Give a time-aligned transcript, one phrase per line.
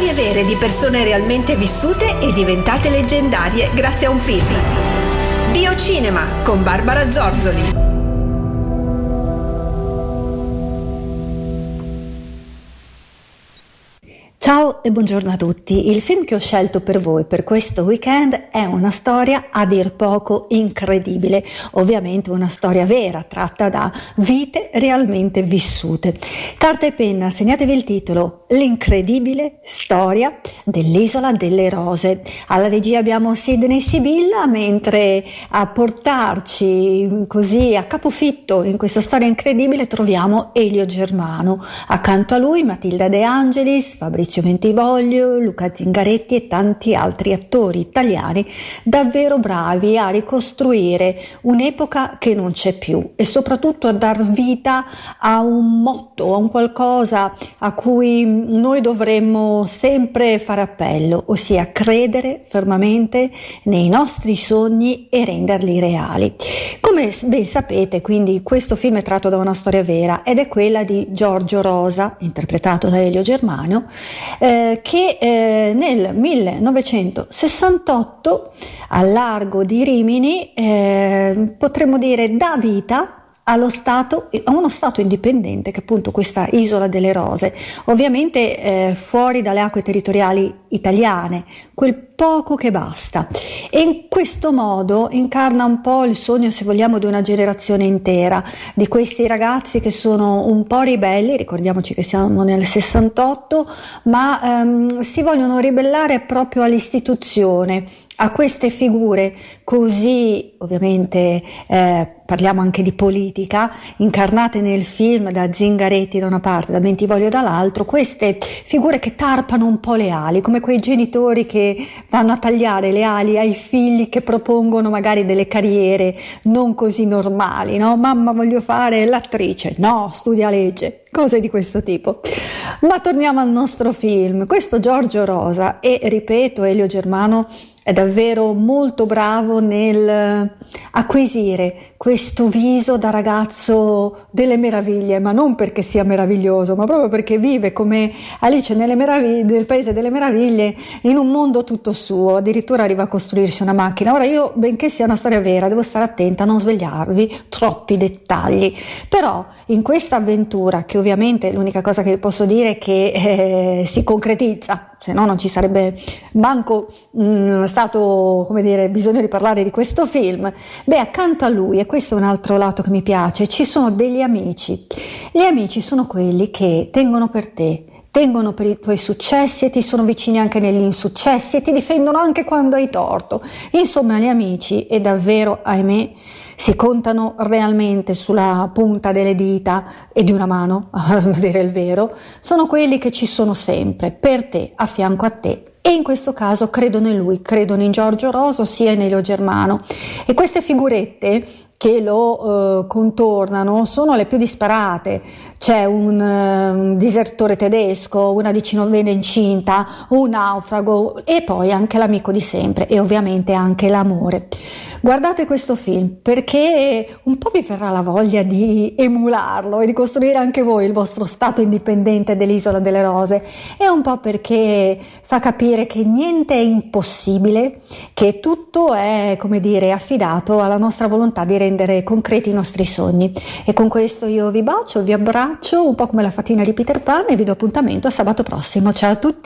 [0.00, 4.46] Storie vere di persone realmente vissute e diventate leggendarie grazie a un film.
[5.52, 7.60] Biocinema con Barbara Zorzoli.
[14.38, 15.90] Ciao e buongiorno a tutti.
[15.90, 19.92] Il film che ho scelto per voi per questo weekend è una storia a dir
[19.92, 26.18] poco incredibile, ovviamente una storia vera tratta da vite realmente vissute.
[26.56, 32.20] Carta e penna, segnatevi il titolo L'incredibile storia dell'isola delle rose.
[32.48, 39.86] Alla regia abbiamo Sidney Sibilla, mentre a portarci così a capofitto in questa storia incredibile
[39.86, 41.64] troviamo Elio Germano.
[41.86, 48.44] Accanto a lui Matilda De Angelis, Fabrizio Ventivoglio, Luca Zingaretti e tanti altri attori italiani
[48.82, 54.84] davvero bravi a ricostruire un'epoca che non c'è più e soprattutto a dar vita
[55.20, 62.40] a un motto, a un qualcosa a cui noi dovremmo sempre fare appello, ossia credere
[62.44, 63.30] fermamente
[63.64, 66.32] nei nostri sogni e renderli reali.
[66.80, 70.84] Come ben sapete, quindi questo film è tratto da una storia vera ed è quella
[70.84, 73.86] di Giorgio Rosa, interpretato da Elio Germano,
[74.38, 78.52] eh, che eh, nel 1968
[78.88, 83.19] al largo di Rimini eh, potremmo dire dà vita
[83.68, 87.54] Stato, a uno Stato indipendente che è appunto questa isola delle rose,
[87.86, 93.26] ovviamente eh, fuori dalle acque territoriali italiane, quel poco che basta.
[93.70, 98.44] E in questo modo incarna un po' il sogno, se vogliamo, di una generazione intera,
[98.74, 103.66] di questi ragazzi che sono un po' ribelli, ricordiamoci che siamo nel 68,
[104.02, 109.34] ma ehm, si vogliono ribellare proprio all'istituzione, a queste figure
[109.64, 116.70] così ovviamente eh, parliamo anche di politica, incarnate nel film da Zingaretti da una parte,
[116.70, 121.76] da Bentivoglio dall'altro, queste figure che tarpano un po' le ali, come quei genitori che
[122.10, 126.14] vanno a tagliare le ali ai figli che propongono magari delle carriere
[126.44, 127.96] non così normali, no?
[127.96, 132.20] Mamma voglio fare l'attrice, no, studia legge, cose di questo tipo.
[132.80, 134.46] Ma torniamo al nostro film.
[134.46, 137.46] Questo Giorgio Rosa e, ripeto, Elio Germano
[137.82, 140.50] è davvero molto bravo nel
[140.92, 147.38] acquisire questo viso da ragazzo delle meraviglie, ma non perché sia meraviglioso, ma proprio perché
[147.38, 152.84] vive come Alice nelle meraviglie, nel paese delle meraviglie in un mondo tutto suo, addirittura
[152.84, 154.12] arriva a costruirsi una macchina.
[154.12, 158.72] Ora io, benché sia una storia vera, devo stare attenta a non svegliarvi troppi dettagli,
[159.08, 164.04] però in questa avventura, che ovviamente l'unica cosa che posso dire è che eh, si
[164.04, 165.94] concretizza se no non ci sarebbe
[166.32, 170.52] manco mh, mm, stato, dire, bisogno di parlare di questo film.
[170.84, 173.90] Beh, accanto a lui, e questo è un altro lato che mi piace, ci sono
[173.90, 174.86] degli amici.
[175.32, 179.80] Gli amici sono quelli che tengono per te, tengono per i tuoi successi e ti
[179.80, 183.40] sono vicini anche negli insuccessi e ti difendono anche quando hai torto.
[183.70, 186.12] Insomma, gli amici, e davvero, ahimè,
[186.60, 192.12] si contano realmente sulla punta delle dita e di una mano, a dire il vero,
[192.42, 195.64] sono quelli che ci sono sempre, per te, a fianco a te.
[195.80, 199.80] E in questo caso credono in lui, credono in Giorgio Roso sia in Elio Germano.
[200.26, 201.46] E queste figurette
[201.78, 205.22] che lo eh, contornano sono le più disparate.
[205.56, 212.40] C'è un, un disertore tedesco, una dicinovenne incinta, un naufrago e poi anche l'amico di
[212.42, 214.46] sempre e ovviamente anche l'amore.
[215.02, 220.36] Guardate questo film perché un po' vi verrà la voglia di emularlo e di costruire
[220.36, 223.42] anche voi il vostro stato indipendente dell'isola delle rose
[223.78, 227.80] e un po' perché fa capire che niente è impossibile,
[228.12, 233.32] che tutto è, come dire, affidato alla nostra volontà di rendere concreti i nostri sogni.
[233.64, 237.00] E con questo io vi bacio, vi abbraccio un po' come la fatina di Peter
[237.00, 238.92] Pan e vi do appuntamento a sabato prossimo.
[238.92, 239.38] Ciao a tutti!